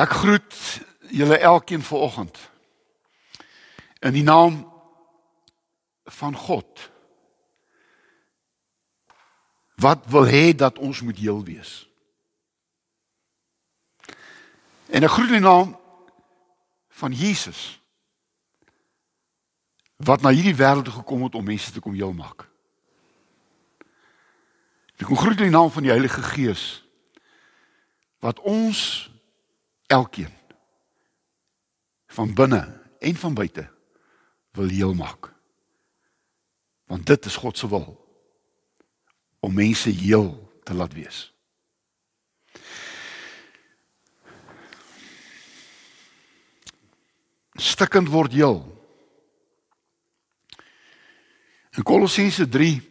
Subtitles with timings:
[0.00, 2.38] Ek groet julle elkeen vanoggend
[3.98, 4.72] in die naam
[6.04, 6.90] van God.
[9.74, 11.88] Wat wil hê dat ons moet heel wees?
[14.86, 15.76] En ek groet in die naam
[16.88, 17.79] van Jesus
[20.00, 22.46] wat na hierdie wêreld toe gekom het om mense te kom heel maak.
[25.00, 26.82] Ek kom groet in die naam van die Heilige Gees
[28.20, 29.08] wat ons
[29.88, 30.32] elkeen
[32.12, 32.60] van binne
[33.00, 33.64] en van buite
[34.56, 35.32] wil heel maak.
[36.84, 37.96] Want dit is God se wil
[39.40, 41.20] om mense heel te laat wees.
[47.60, 48.79] Stikkend word heel.
[51.70, 52.82] In Kolossense 3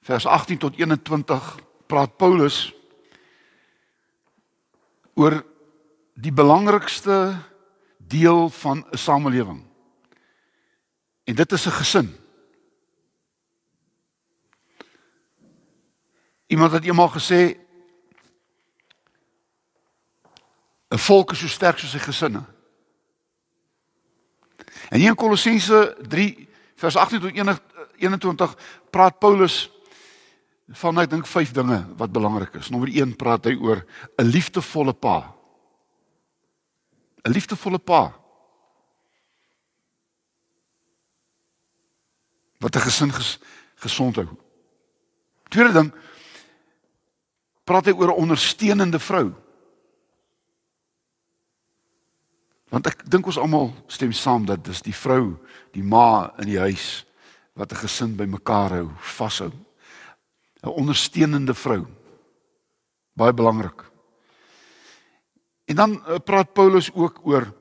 [0.00, 2.72] vers 18 tot 21 praat Paulus
[5.14, 5.42] oor
[6.16, 7.36] die belangrikste
[7.98, 9.60] deel van 'n samelewing.
[11.24, 12.16] En dit is 'n gesin.
[16.46, 17.58] Iemand het eendag gesê
[20.88, 22.44] 'n volk is so sterk soos sy gesinne.
[24.88, 26.51] En hier in Kolossense 3
[26.82, 27.60] vers 18 tot
[28.02, 28.56] 21
[28.90, 29.68] praat Paulus
[30.82, 32.70] van ek dink vyf dinge wat belangrik is.
[32.72, 33.84] Nommer 1 praat hy oor
[34.18, 35.34] 'n liefdevolle pa.
[37.24, 38.12] 'n Liefdevolle pa.
[42.58, 43.38] Wat 'n gesin ges,
[43.76, 44.28] gesond hou.
[45.50, 45.92] Tweede ding
[47.64, 49.41] praat hy oor 'n ondersteunende vrou.
[52.72, 55.36] Want ek dink ons almal stem saam dat dis die vrou,
[55.76, 57.04] die ma in die huis
[57.52, 59.52] wat 'n gesin bymekaar hou, vashou.
[60.62, 61.86] 'n ondersteunende vrou.
[63.12, 63.84] Baie belangrik.
[65.64, 67.52] En dan uh, praat Paulus ook oor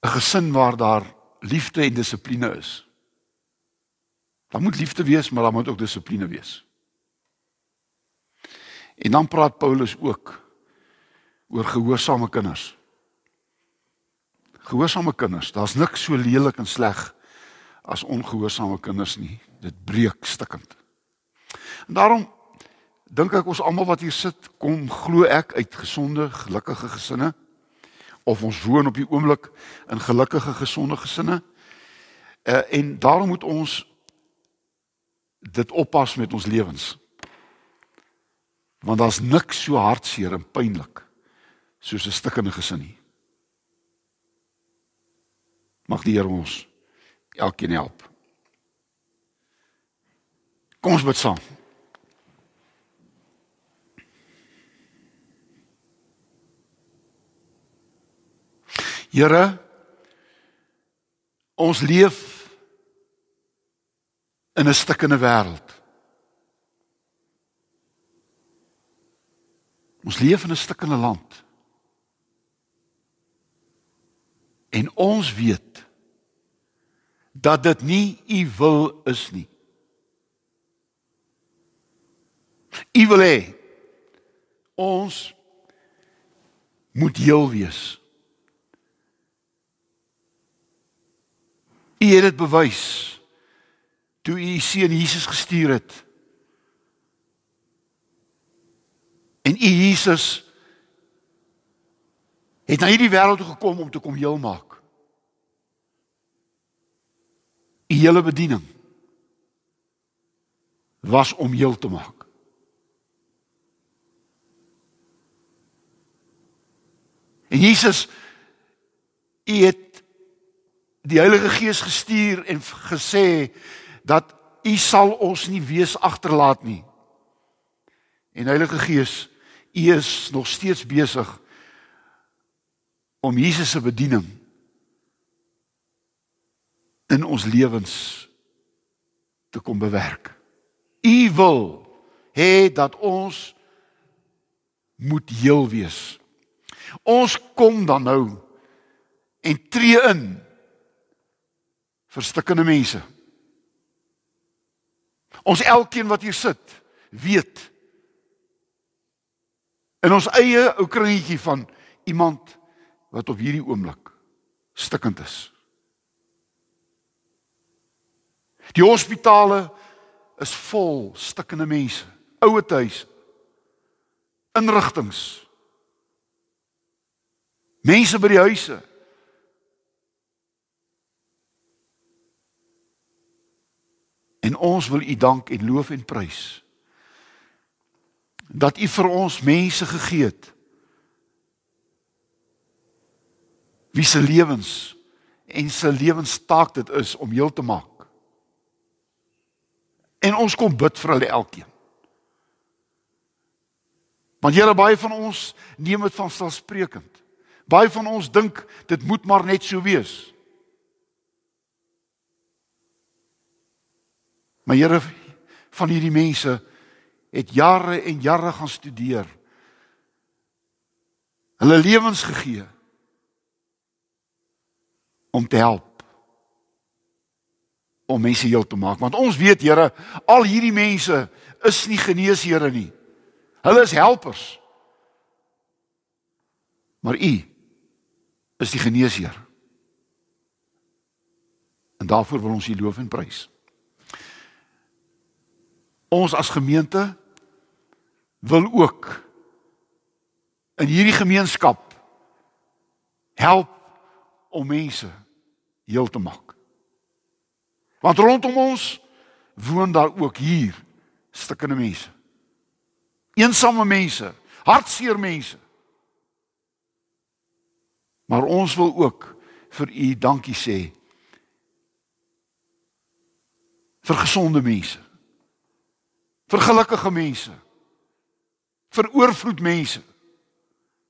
[0.00, 2.88] gesin waar daar liefde en dissipline is.
[4.48, 6.64] Daar moet liefde wees, maar daar moet ook dissipline wees.
[8.94, 10.42] En dan praat Paulus ook
[11.48, 12.76] oor gehoorsame kinders.
[14.64, 17.14] Gehoorsame kinders, daar's niks so lelik en sleg
[17.82, 19.40] as ongehoorsame kinders nie.
[19.60, 20.76] Dit breek stikkend.
[21.86, 22.24] En daarom
[23.04, 27.34] dink ek ons almal wat hier sit, kom glo ek uit gesonde, gelukkige gesinne
[28.24, 29.50] of ons woon op die oomblik
[29.92, 31.42] in gelukkige, gesonde gesinne.
[32.44, 33.82] Uh, en daarom moet ons
[35.38, 36.94] dit oppas met ons lewens.
[38.84, 41.00] Want daar's niks so hartseer en pynlik
[41.80, 42.98] soos 'n stikkende gesin nie.
[45.86, 46.66] Mag die Here ons
[47.30, 48.02] elkeen help.
[50.80, 51.38] Kom ons bid saam.
[59.10, 59.58] Here
[61.54, 62.50] ons leef
[64.54, 65.83] in 'n stikkende wêreld.
[70.04, 71.44] Ons leef in 'n stikkende land.
[74.68, 75.86] En ons weet
[77.32, 79.48] dat dit nie u wil is nie.
[82.92, 83.54] U wil hê
[84.74, 85.34] ons
[86.92, 88.00] moet heel wees.
[91.98, 92.82] U het dit bewys
[94.22, 96.03] toe u seun Jesus gestuur het.
[99.44, 100.44] En u Jesus
[102.64, 104.80] het na hierdie wêreld toe gekom om te kom heel maak.
[107.92, 108.62] U hele bediening
[111.00, 112.24] was om heel te maak.
[117.48, 118.08] En Jesus
[119.44, 120.02] u het
[121.02, 123.52] die Heilige Gees gestuur en gesê
[124.02, 126.84] dat u sal ons nie wees agterlaat nie.
[128.32, 129.28] En Heilige Gees,
[129.74, 131.40] u is nog steeds besig
[133.20, 134.24] om Jesus se bediening
[137.06, 138.28] in ons lewens
[139.50, 140.34] te kom bewerk.
[141.00, 141.62] U wil
[142.32, 143.54] hê dat ons
[144.94, 146.18] moet heel wees.
[147.02, 148.22] Ons kom dan nou
[149.40, 150.24] en tree in
[152.14, 153.02] vir stikkende mense.
[155.42, 156.80] Ons elkeen wat hier sit,
[157.10, 157.73] weet
[160.04, 161.64] in ons eie ou kringetjie van
[162.04, 162.56] iemand
[163.14, 164.10] wat op hierdie oomblik
[164.74, 165.36] stikkend is.
[168.74, 169.68] Die hospitale
[170.42, 172.04] is vol stikkende mense,
[172.42, 173.06] ouer huise,
[174.58, 175.22] inrigtinge.
[177.84, 178.80] Mense by die huise.
[184.44, 186.63] En ons wil U dank en loof en prys
[188.54, 190.50] dat U vir ons mense gegee het
[193.94, 194.94] wie se lewens
[195.46, 198.06] en se lewenstaak dit is om heel te maak.
[200.18, 201.68] En ons kom bid vir hulle elkeen.
[204.42, 207.22] Want Here baie van ons neem dit van selfsprekend.
[207.70, 210.34] Baie van ons dink dit moet maar net so wees.
[214.64, 215.00] Maar Here
[215.70, 216.58] van hierdie mense
[217.34, 219.26] het jare en jare gaan studeer.
[221.56, 222.66] Hulle lewens gegee
[225.30, 226.02] om te help
[228.06, 229.88] om mense heel te maak want ons weet Here
[230.30, 231.24] al hierdie mense
[231.64, 232.92] is nie genees Here nie.
[233.64, 234.60] Hulle is helpers.
[237.00, 237.34] Maar U
[238.56, 239.34] is die geneesheer.
[241.98, 243.48] En daarvoor wil ons U loof en prys.
[246.08, 247.16] Ons as gemeente
[248.44, 249.22] wil ook
[250.74, 251.94] in hierdie gemeenskap
[253.34, 253.70] help
[254.48, 255.10] om mense
[255.84, 256.54] heel te maak.
[258.00, 259.00] Want rondom ons
[259.54, 260.84] woon daar ook hier
[261.30, 262.10] stikkende mense.
[263.34, 265.58] Eensame mense, hartseer mense.
[268.24, 269.36] Maar ons wil ook
[269.68, 270.78] vir u dankie sê
[274.04, 275.00] vir gesonde mense.
[276.46, 277.63] Vir gelukkige mense.
[278.94, 280.02] Vir oorvloed mense.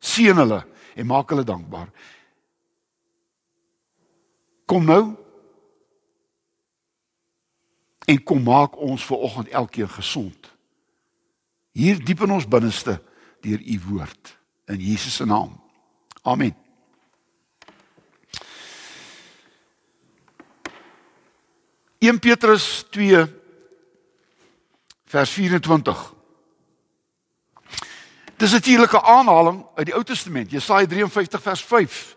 [0.05, 0.63] Seën hulle
[0.95, 1.91] en maak hulle dankbaar.
[4.65, 5.03] Kom nou.
[8.09, 10.51] En kom maak ons ver oggend elkeen gesond.
[11.75, 12.99] Hier diep in ons binneste
[13.45, 14.37] deur u woord
[14.71, 15.61] in Jesus se naam.
[16.23, 16.55] Amen.
[21.99, 23.25] Een Petrus 2
[25.05, 26.14] vers 24.
[28.37, 32.17] Dis 'n natuurlike aanhaling uit die Ou Testament, Jesaja 53 vers 5.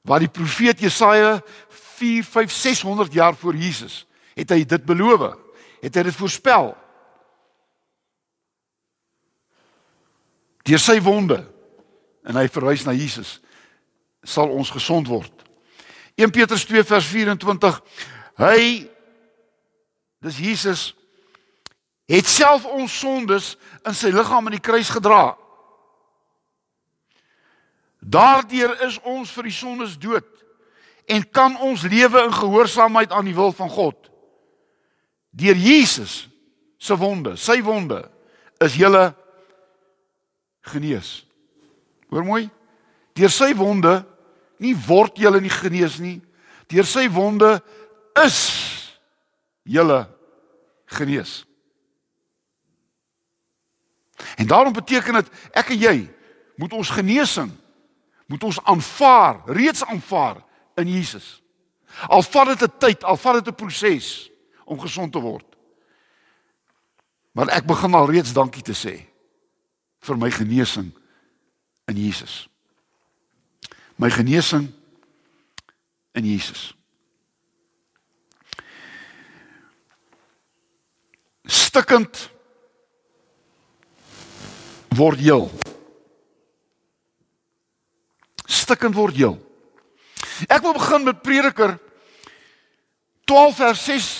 [0.00, 5.36] Waar die profeet Jesaja 4 5 600 jaar voor Jesus het hy dit beloof.
[5.80, 6.76] Het hy dit voorspel?
[10.62, 11.50] Deur sy wonde
[12.22, 13.40] en hy verwys na Jesus
[14.22, 15.32] sal ons gesond word.
[16.14, 17.82] 1 Petrus 2 vers 24
[18.40, 18.88] Hy
[20.22, 20.92] dis Jesus
[22.10, 23.54] het self ons sondes
[23.86, 25.32] in sy liggaam aan die kruis gedra.
[28.02, 30.28] Daardeur is ons vir die sondes dood
[31.10, 34.10] en kan ons lewe in gehoorsaamheid aan die wil van God.
[35.30, 36.26] Deur Jesus
[36.82, 38.02] se wonde, sy wonde
[38.62, 39.12] is julle
[40.72, 41.22] genees.
[42.10, 42.42] Hoor mooi.
[43.16, 44.02] Deur sy wonde
[44.62, 46.18] nie word julle nie genees nie.
[46.70, 47.56] Deur sy wonde
[48.22, 48.38] is
[49.62, 50.04] julle
[50.98, 51.42] genees.
[54.36, 55.96] En daarom beteken dit ek en jy
[56.56, 57.52] moet ons genesing
[58.32, 60.40] moet ons aanvaar, reeds aanvaar
[60.80, 61.42] in Jesus.
[62.08, 64.30] Al vat dit 'n tyd, al vat dit 'n proses
[64.64, 65.44] om gesond te word.
[67.32, 69.06] Maar ek begin al reeds dankie te sê
[70.00, 70.92] vir my genesing
[71.84, 72.48] in Jesus.
[73.96, 74.72] My genesing
[76.12, 76.74] in Jesus.
[81.44, 82.31] Stikkend
[84.96, 85.48] word heel.
[88.46, 89.38] Stikkend word heel.
[90.48, 91.76] Ek wil begin met Prediker
[93.30, 94.10] 12 vers 6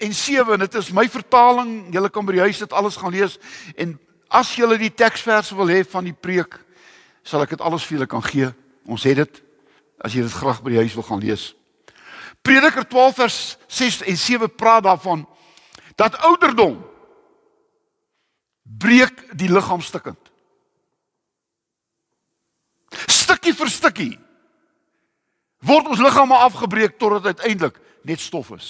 [0.00, 1.72] en 7 en dit is my vertaling.
[1.94, 3.38] Julle kan by die huis dit alles gaan lees
[3.76, 3.98] en
[4.30, 6.54] as julle die teksverse wil hê van die preek,
[7.26, 8.50] sal ek dit alles vir julle kan gee.
[8.86, 9.40] Ons het dit
[10.00, 11.50] as jy dit graag by die huis wil gaan lees.
[12.46, 15.26] Prediker 12 vers 6 en 7 praat daarvan
[16.00, 16.78] dat ouderdom
[18.78, 20.30] breek die liggaam stukkend.
[23.10, 24.14] Stukkie vir stukkie
[25.60, 27.76] word ons liggame afgebreek totdat uiteindelik
[28.08, 28.68] net stof is.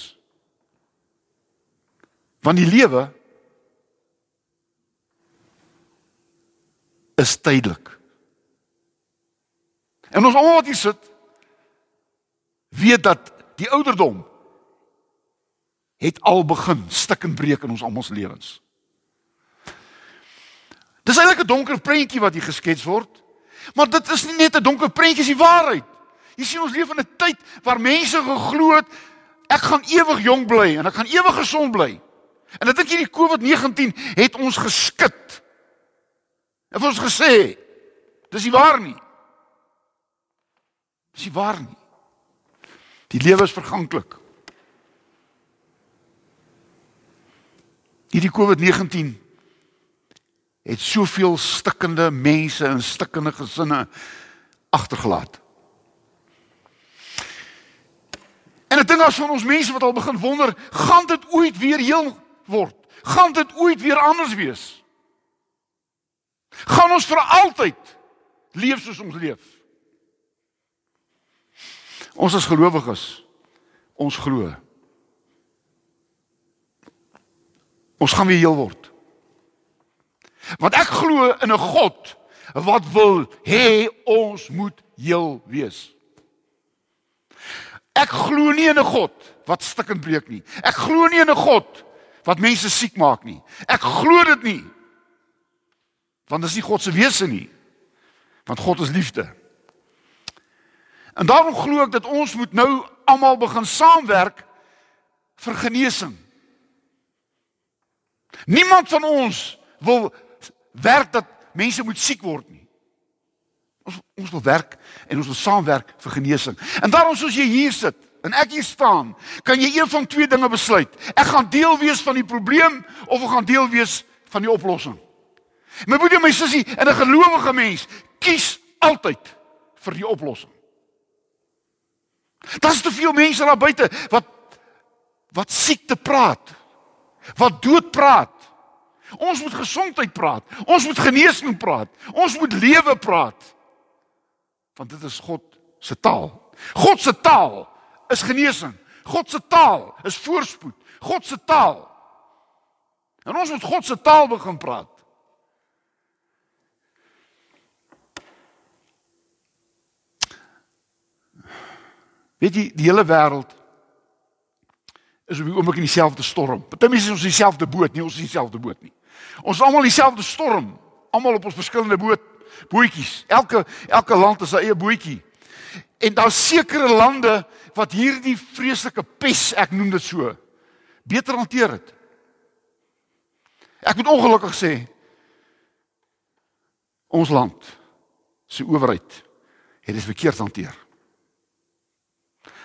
[2.43, 3.05] Want die lewe
[7.21, 7.93] is tydelik.
[10.11, 11.07] En ons almal wat hier sit
[12.75, 14.23] weet dat die ouderdom
[16.01, 18.57] het al begin stik en breek in ons almal se lewens.
[21.41, 23.21] 'n donker prentjie wat hier geskets word.
[23.75, 25.83] Maar dit is nie net 'n donker prentjie, dis die waarheid.
[26.35, 28.87] Jy sien ons leef in 'n tyd waar mense geglo het
[29.47, 32.01] ek gaan ewig jonk bly en ek gaan ewig gesond bly.
[32.59, 35.41] En ek dink hierdie COVID-19 het ons geskit.
[36.71, 37.57] Het ons gesê
[38.31, 38.95] dis nie waar nie.
[41.11, 41.77] Dis nie waar nie.
[43.11, 44.15] Die lewe is verganklik.
[48.11, 49.15] Hierdie COVID-19
[50.71, 53.87] het soveel stikkende mense en stikkende gesinne
[54.69, 55.39] agtergelaat.
[58.71, 61.81] En ek dink as van ons mense wat al begin wonder, gaan dit ooit weer
[61.83, 62.13] heel
[62.47, 62.75] word?
[63.03, 64.63] Gaan dit ooit weer anders wees?
[66.49, 67.97] Gaan ons vir altyd
[68.51, 69.41] leef soos ons leef?
[72.15, 73.03] Ons as gelowiges,
[73.95, 74.53] ons glo.
[77.99, 78.90] Ons gaan weer heel word.
[80.57, 82.17] Want ek glo in 'n God
[82.53, 85.93] wat wil hê ons moet heel wees.
[87.93, 89.11] Ek glo nie in 'n God
[89.45, 90.43] wat stikkend breek nie.
[90.63, 91.83] Ek glo nie in 'n God
[92.23, 93.41] wat mense siek maak nie.
[93.67, 94.63] Ek glo dit nie.
[96.27, 97.49] Want dis nie God se wese nie.
[98.45, 99.27] Want God is liefde.
[101.13, 104.45] En daarom glo ek dat ons moet nou almal begin saamwerk
[105.35, 106.17] vir genesing.
[108.45, 110.13] Niemand van ons wil
[110.71, 112.67] werk dat mense moet siek word nie.
[113.83, 116.57] Ons ons wil werk en ons wil saamwerk vir genesing.
[116.81, 120.27] En daarom soos jy hier sit en ek hier staan, kan jy een van twee
[120.29, 120.91] dinge besluit.
[121.15, 124.99] Ek gaan deel wees van die probleem of ek gaan deel wees van die oplossing.
[125.89, 127.87] My broer en my sussie, en 'n gelowige mens
[128.19, 129.35] kies altyd
[129.81, 130.51] vir die oplossing.
[132.59, 134.27] Daar's te veel mense daar buite wat
[135.31, 136.51] wat siekte praat.
[137.35, 138.40] Wat dood praat.
[139.17, 140.43] Ons moet gesondheid praat.
[140.65, 141.89] Ons moet genesing praat.
[142.13, 143.55] Ons moet lewe praat.
[144.79, 145.43] Want dit is God
[145.79, 146.29] se taal.
[146.73, 147.65] God se taal
[148.09, 148.73] is genesing.
[149.03, 150.75] God se taal is voorspoed.
[150.99, 151.87] God se taal.
[153.23, 154.89] En ons moet God se taal begin praat.
[162.41, 163.51] Weet jy, die hele wêreld
[165.29, 166.63] is op die oomblik in dieselfde storm.
[166.67, 168.93] Party mense is ons dieselfde boot, nie ons is dieselfde boot nie.
[169.41, 170.79] Ons is almal dieselfde storm,
[171.11, 172.21] almal op ons verskillende boot,
[172.69, 173.23] bootjies.
[173.27, 175.19] Elke elke land het sy eie bootjie.
[176.01, 177.41] En daar's sekere lande
[177.77, 180.31] wat hierdie vreeslike pes, ek noem dit so,
[181.07, 181.93] beter hanteer het.
[183.81, 184.73] Ek moet ongelukkig sê
[187.11, 187.71] ons land
[188.51, 189.21] se owerheid
[189.81, 190.75] het dit verkeerd hanteer.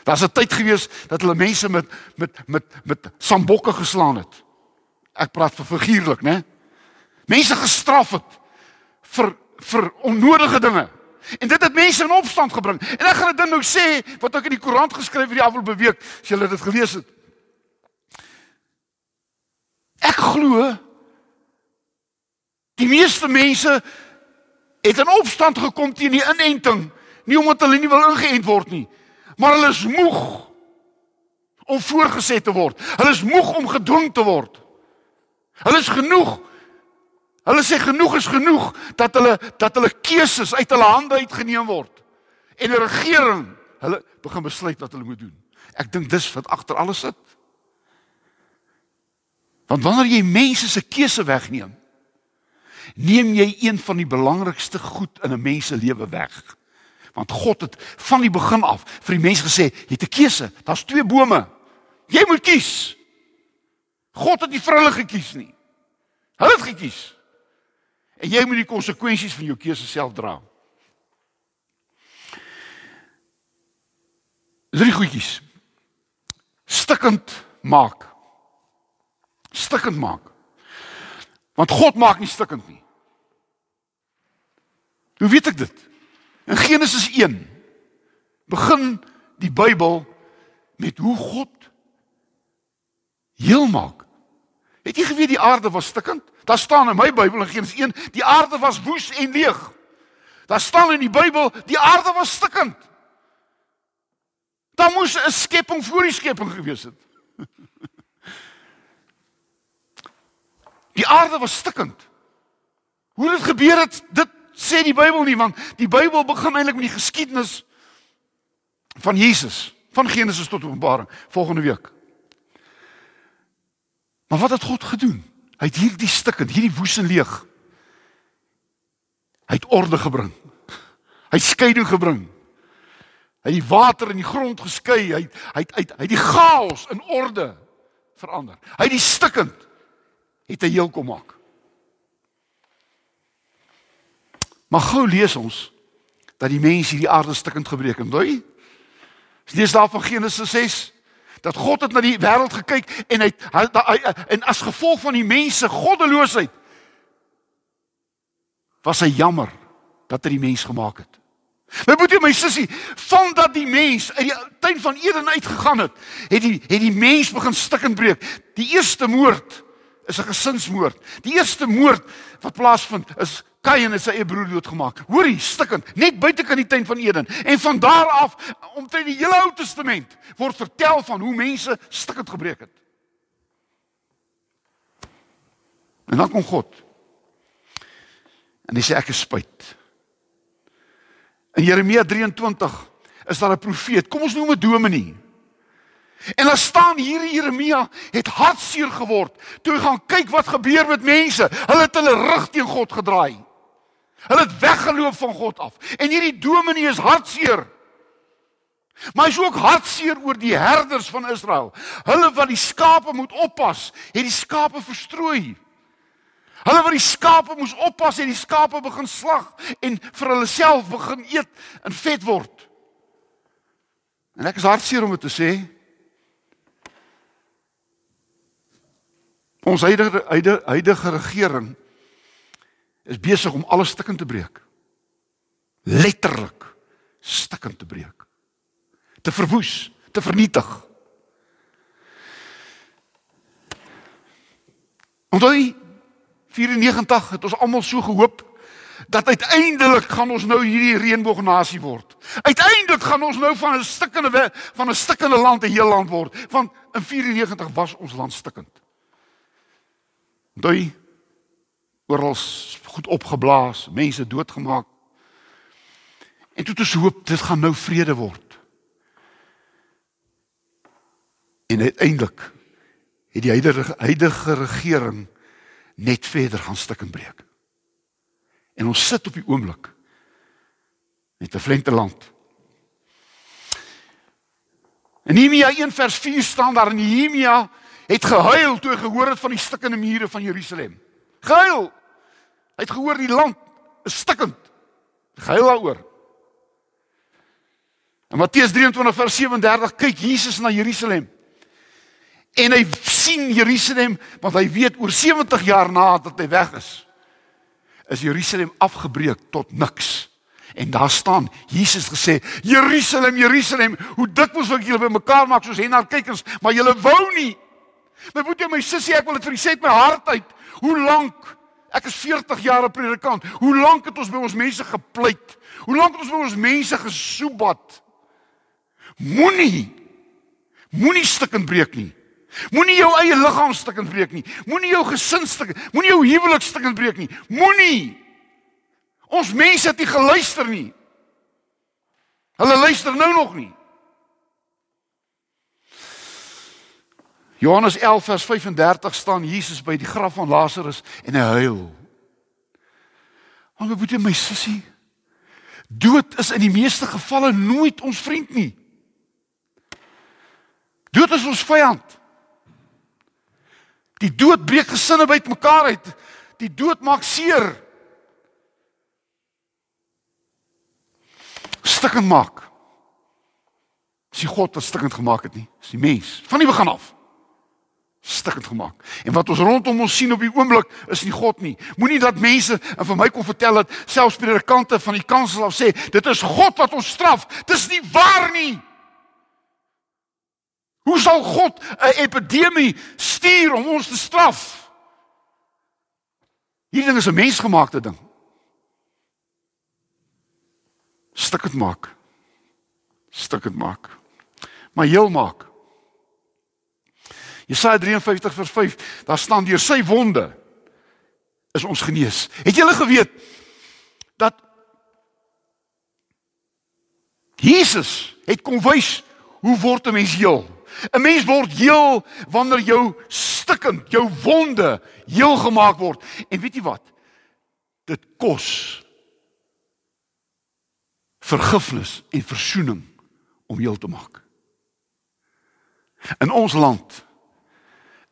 [0.06, 1.86] Daar's 'n tyd gewees dat hulle mense met
[2.16, 4.44] met met met sambokke geslaan het.
[5.16, 6.42] Ek praat vir figuurlik, né?
[7.26, 8.38] Mense gestraf het
[9.16, 10.84] vir vir onnodige dinge.
[11.38, 12.80] En dit het mense in opstand gebring.
[12.98, 15.74] En ek gaan dit nou sê wat ek in die koerant geskryf het die afgelope
[15.80, 17.06] week, as julle dit gelees het.
[20.04, 20.68] Ek glo
[22.76, 23.72] die meeste mense
[24.84, 26.84] het in opstand gekom teen die inenting,
[27.24, 28.84] nie omdat hulle nie wil ingeënt word nie,
[29.40, 30.20] maar hulle is moeg
[31.66, 32.78] om voorgeset te word.
[33.00, 34.60] Hulle is moeg om gedwing te word.
[35.64, 36.40] Hulle is genoeg.
[37.46, 42.02] Hulle sê genoeg is genoeg dat hulle dat hulle keuses uit hulle hande uitgeneem word.
[42.56, 43.46] En 'n regering,
[43.78, 45.34] hulle begin besluit wat hulle moet doen.
[45.74, 47.16] Ek dink dis wat agter alles sit.
[49.66, 51.74] Want wanneer jy mense se keuse wegneem,
[52.94, 56.56] neem jy een van die belangrikste goed in 'n mens se lewe weg.
[57.14, 60.52] Want God het van die begin af vir die mens gesê, jy het 'n keuse.
[60.64, 61.48] Daar's twee bome.
[62.06, 62.95] Jy moet kies.
[64.16, 65.50] God het nie vir hulle gekies nie.
[66.40, 67.00] Hulle het gekies.
[68.16, 70.38] En jy moet die konsekwensies van jou keuse self dra.
[74.76, 75.40] Drie goedjies.
[76.64, 78.08] Stikkend maak.
[79.52, 80.32] Stikkend maak.
[81.56, 82.80] Want God maak nie stikkend nie.
[85.20, 85.84] Hoe weet ek dit?
[86.46, 87.38] In Genesis 1
[88.48, 88.96] begin
[89.40, 90.04] die Bybel
[90.76, 91.70] met hoe God
[93.40, 94.05] heel maak.
[94.86, 96.22] Het jy geweet die aarde was stikkend?
[96.44, 99.72] Daar staan in my Bybel in Genesis 1, die aarde was woes en leeg.
[100.46, 102.76] Daar staan in die Bybel die aarde was stikkend.
[104.74, 106.94] Daar moes 'n skepping voor die skepping gewees het.
[110.92, 112.08] Die aarde was stikkend.
[113.12, 116.84] Hoe dit gebeur het, dit sê die Bybel nie want die Bybel begin eintlik met
[116.84, 117.64] die geskiedenis
[118.98, 121.95] van Jesus, van Genesis tot Openbaring volgende week.
[124.26, 125.20] Maar wat het God gedoen?
[125.56, 127.30] Hy het hierdie stukkend, hierdie woes en leeg.
[129.46, 130.32] Hy het orde gebring.
[131.30, 132.24] Hy skeiding gebring.
[133.46, 135.12] Hy het die water in die grond geskei.
[135.14, 135.22] Hy
[135.54, 137.52] hy het hy het die chaos in orde
[138.18, 138.58] verander.
[138.74, 139.66] Hy het die stikkend
[140.46, 141.36] het hy heel kom maak.
[144.70, 145.68] Maar gou lees ons
[146.36, 148.06] dat die mens hierdie aarde stikkend gebreek het.
[148.06, 148.42] Onthou?
[149.54, 150.76] Lees daar van Genesis 6
[151.46, 153.98] dat God het na die wêreld gekyk en hy, hy, hy
[154.34, 156.50] en as gevolg van die mense goddeloosheid
[158.86, 159.52] was hy jammer
[160.10, 161.20] dat hy die mens gemaak het.
[161.86, 162.66] My boetie, my sussie,
[163.08, 165.94] van dat die mens uit die tuin van Eden uitgegaan het,
[166.30, 168.22] het die het die mens begin stikkend breek.
[168.58, 169.62] Die eerste moord
[170.06, 170.98] is 'n gesinsmoord.
[171.26, 172.02] Die eerste moord
[172.40, 175.02] wat plaasvind is Kain het sy eie broer doodgemaak.
[175.10, 177.26] Hoorie, stikkend, net buite kan die tuin van Eden.
[177.26, 178.36] En van daar af
[178.78, 182.74] omtrent die hele Ou Testament word vertel van hoe mense stikkend gebreek het.
[186.06, 186.82] En dan kom God.
[188.70, 189.74] En hy sê ek is spyt.
[191.58, 192.74] In Jeremia 23
[193.26, 194.08] is daar 'n profeet.
[194.08, 195.14] Kom ons noem hom Dominee.
[196.34, 201.02] En daar staan hier Jeremia het hartseer geword toe hy gaan kyk wat gebeur met
[201.02, 201.48] mense.
[201.50, 203.44] Hulle het hulle rug teen God gedraai.
[204.26, 205.96] Hulle het weggeloop van God af.
[205.96, 207.66] En hierdie dominee is hartseer.
[209.12, 211.70] Maar hy is ook hartseer oor die herders van Israel.
[212.08, 215.54] Hulle wat die skape moet oppas, het die skape verstrooi.
[216.66, 219.52] Hulle wat die skape moes oppas, het die skape begin slag
[219.84, 222.66] en vir hulle self begin eet en vet word.
[224.36, 225.50] En ek is hartseer om dit te sê.
[229.66, 231.74] Ons huidige huidige, huidige regering
[233.06, 234.60] is besig om alles stukkend te breek.
[235.82, 236.66] Letterlik
[237.20, 238.26] stukkend te breek.
[239.22, 240.66] Te verwoes, te vernietig.
[245.28, 245.74] Onthou
[246.56, 248.42] 94 het ons almal so gehoop
[249.12, 252.16] dat uiteindelik gaan ons nou hierdie reënboognasie word.
[252.42, 256.50] Uiteindelik gaan ons nou van 'n stikkende van 'n stikkende land 'n heel land word.
[256.50, 258.80] Want in 94 was ons land stikkend.
[260.54, 260.92] Onthou
[262.06, 262.34] oral
[262.84, 264.86] goed opgeblaas, mense doodgemaak.
[266.54, 268.58] En toe het ons hoop dit gaan nou vrede word.
[271.66, 272.52] En uiteindelik
[273.28, 275.26] het die huidige huidige regering
[275.94, 277.44] net verder gaan stikken breek.
[278.74, 279.92] En ons sit op die oomblik
[281.38, 282.32] met 'n flente land.
[285.24, 287.70] In Nehemia 1 vers 4 staan daar in Nehemia
[288.06, 291.05] het gehuil toe hy gehoor het van die stikkende mure van Jerusalem.
[291.46, 291.86] Gehuil.
[292.76, 293.56] Hy het gehoor die land
[294.06, 294.58] is stikkend.
[295.40, 296.02] Gehuil daaroor.
[298.34, 301.28] In Matteus 23 vers 37 kyk Jesus na Jerusalem.
[302.56, 306.94] En hy sien Jerusalem want hy weet oor 70 jaar nadat hy weg is
[308.06, 310.28] is Jerusalem afgebreek tot niks.
[310.78, 315.80] En daar staan Jesus gesê: "Jerusalem, Jerusalem, hoe dikwels wil ek julle bymekaar maak soos
[315.82, 317.56] hen na kykers, maar julle wou nie."
[318.34, 320.54] My boetie, my sussie, ek wil dit vir u sê uit my hart uit.
[320.80, 321.54] Hoe lank
[321.96, 323.44] Ek is 40 jaar 'n predikant.
[323.44, 325.56] Hoe lank het ons by ons mense gepleit?
[325.86, 328.02] Hoe lank het ons by ons mense gesoebat?
[329.16, 329.96] Moenie
[330.90, 332.14] moenie stukkend breek nie.
[332.70, 334.44] Moenie jou eie liggaam stukkend breek nie.
[334.66, 337.28] Moenie jou gesin stukkend, moenie jou huwelik stukkend breek nie.
[337.48, 338.16] Moenie.
[339.28, 340.92] Ons mense het nie geluister nie.
[342.56, 343.72] Hulle luister nou nog nie.
[347.58, 351.80] Johannes 11 vers 35 staan Jesus by die graf van Lazarus en hy huil.
[353.76, 354.82] Maar moet jy my sussie
[355.88, 358.72] dood is in die meeste gevalle nooit ons vriend nie.
[361.14, 362.16] Dood is ons vyand.
[364.20, 366.12] Die dood breek gesinne bytmekaar uit.
[366.58, 367.70] Die dood maak seer.
[371.86, 372.64] Stikkend maak.
[374.34, 377.15] Dis nie God wat stikkend gemaak het nie, dis die mens van die begin af
[378.26, 379.04] stikkend gemaak.
[379.24, 381.76] En wat ons rondom ons sien op die oomblik is nie God nie.
[381.96, 385.76] Moenie dat mense en vir my kom vertel dat selfs predikante van die kansel af
[385.76, 387.46] sê dit is God wat ons straf.
[387.70, 388.74] Dis nie waar nie.
[391.06, 394.90] Hoe sal God 'n epidemie stuur om ons te straf?
[396.90, 398.18] Hierdie ding is 'n mensgemaakte ding.
[401.32, 402.14] Stikkend maak.
[403.30, 404.10] Stikkend maak.
[404.92, 405.66] Maar heel maak.
[407.66, 410.46] Jesaja 53 vers 5, daar staan deur sy wonde
[411.74, 412.46] is ons genees.
[412.62, 413.30] Het julle geweet
[414.40, 414.54] dat
[417.56, 419.22] Jesus het kom wys
[419.60, 420.64] hoe word 'n mens heel?
[421.12, 426.22] 'n Mens word heel wanneer jou stikkend, jou wonde heel gemaak word.
[426.48, 427.02] En weet jy wat?
[428.04, 429.02] Dit kos
[431.40, 433.02] vergifnis en versoening
[433.66, 434.42] om heel te maak.
[436.38, 437.25] In ons land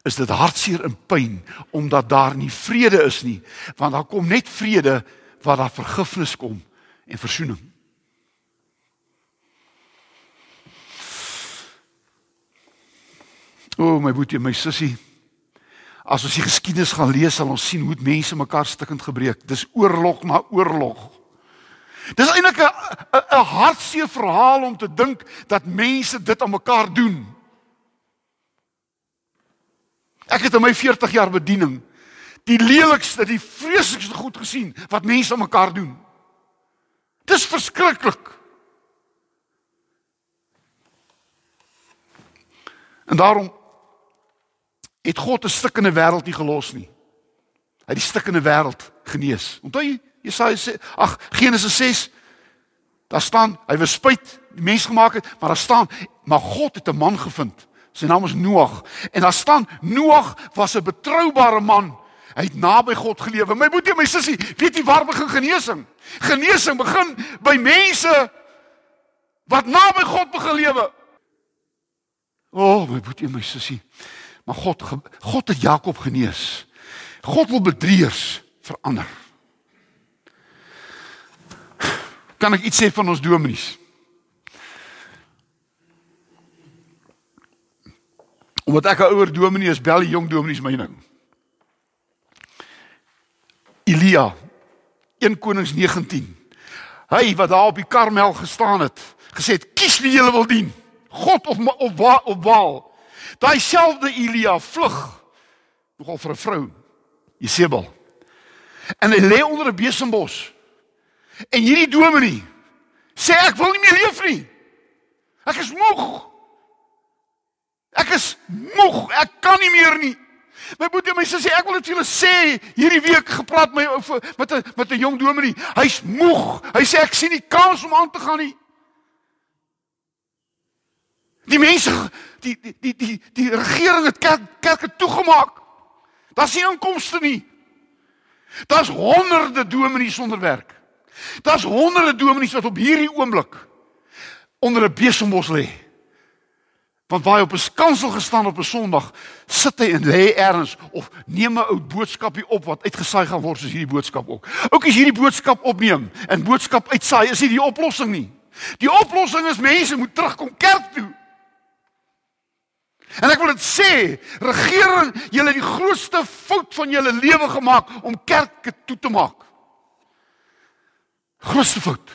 [0.04, 1.38] is dit hartseer en pyn
[1.72, 3.40] omdat daar nie vrede is nie,
[3.76, 5.04] want daar kom net vrede
[5.42, 6.62] waar daar vergifnis kom
[7.06, 7.60] en versoening.
[13.76, 14.94] O my boetie, my sussie.
[16.04, 19.40] As ons die geskiedenis gaan lees, sal ons sien hoe mense mekaar stikkend gebreek.
[19.48, 21.08] Dis oorlog na oorlog.
[22.14, 27.33] Dis eintlik 'n- 'n hartseer verhaal om te dink dat mense dit aan mekaar doen.
[30.26, 31.82] Ek het in my 40 jaar bediening
[32.44, 35.94] die lelikste, die vreeslikste goed gesien wat mense aan mekaar doen.
[37.24, 38.32] Dis verskriklik.
[43.04, 43.52] En daarom
[45.02, 46.88] het God 'n stikkende wêreld nie gelos nie.
[47.84, 49.58] Hy het die stikkende wêreld genees.
[49.62, 52.10] Onthou jy Jesaja sê, ag Genesis 6
[53.08, 55.88] daar staan hy was spyt die mens gemaak het, maar daar staan
[56.24, 57.66] maar God het 'n man gevind.
[57.94, 58.80] Sy naam is Noag
[59.12, 61.94] en daar staan Noag was 'n betroubare man.
[62.35, 63.54] Hy het naby God gelewe.
[63.54, 65.87] My boetie, my sussie, weet jy waar begin genesing?
[66.18, 68.30] Genesing begin by mense
[69.46, 70.92] wat naby God begin lewe.
[72.50, 73.83] O, oh, my boetie, my sussie.
[74.44, 74.83] Maar God
[75.18, 76.66] God het Jakob genees.
[77.22, 79.07] God wil bedrieërs verander.
[82.38, 83.78] Kan ek iets sê van ons dominees?
[88.64, 90.90] Omdat ek 'n ouer dominee is, bel die jong dominees my nou.
[93.85, 94.35] Elia
[95.18, 96.37] 1 Konings 19.
[97.09, 99.00] Hy wat daar op die Karmel gestaan het,
[99.37, 100.72] gesê het kies wie jy wil dien.
[101.09, 102.92] God of of Ba- of Baal.
[103.38, 105.22] Daai selfde Elia vlug
[105.98, 106.70] nogal vir 'n vrou,
[107.38, 107.94] Jesebel.
[108.98, 110.53] En hy lê onder 'n besembos.
[111.50, 112.42] En hierdie dominee
[113.14, 114.46] sê ek wil nie meer leef nie.
[115.44, 116.27] Ek is moeg.
[117.94, 119.11] Ek is moeg.
[119.20, 120.14] Ek kan nie meer nie.
[120.78, 122.35] My boetie en my sussie, ek wil dit vir julle sê,
[122.74, 125.54] hierdie week gepraat my oor met 'n met 'n jong dominee.
[125.74, 126.62] Hy's moeg.
[126.72, 128.57] Hy sê ek sien nie kans om aan te gaan nie.
[131.46, 135.61] Die mense die die die die, die regering het kerk kerke toegemaak.
[136.35, 137.44] Daar's nie inkomste nie.
[138.66, 140.74] Daar's honderde dominees sonder werk.
[141.42, 143.54] Daar's honderde dominees wat op hierdie oomblik
[144.59, 145.83] onder 'n besembos lê.
[147.06, 149.12] Want waar hy op 'n skansel gestaan op 'n Sondag,
[149.46, 153.58] sit hy en lê ergens of neem 'n ou boodskapie op wat uitgesaai gaan word
[153.58, 154.46] soos hierdie boodskap ook.
[154.68, 158.32] Ook as hierdie boodskap opneem en boodskap uitsaai, is nie die oplossing nie.
[158.78, 161.14] Die oplossing is mense moet terugkom kerk toe.
[163.20, 167.88] En ek wil dit sê, regering, julle het die grootste fout van julle lewe gemaak
[168.02, 169.44] om kerke toe te maak.
[171.38, 172.10] Grootste fout.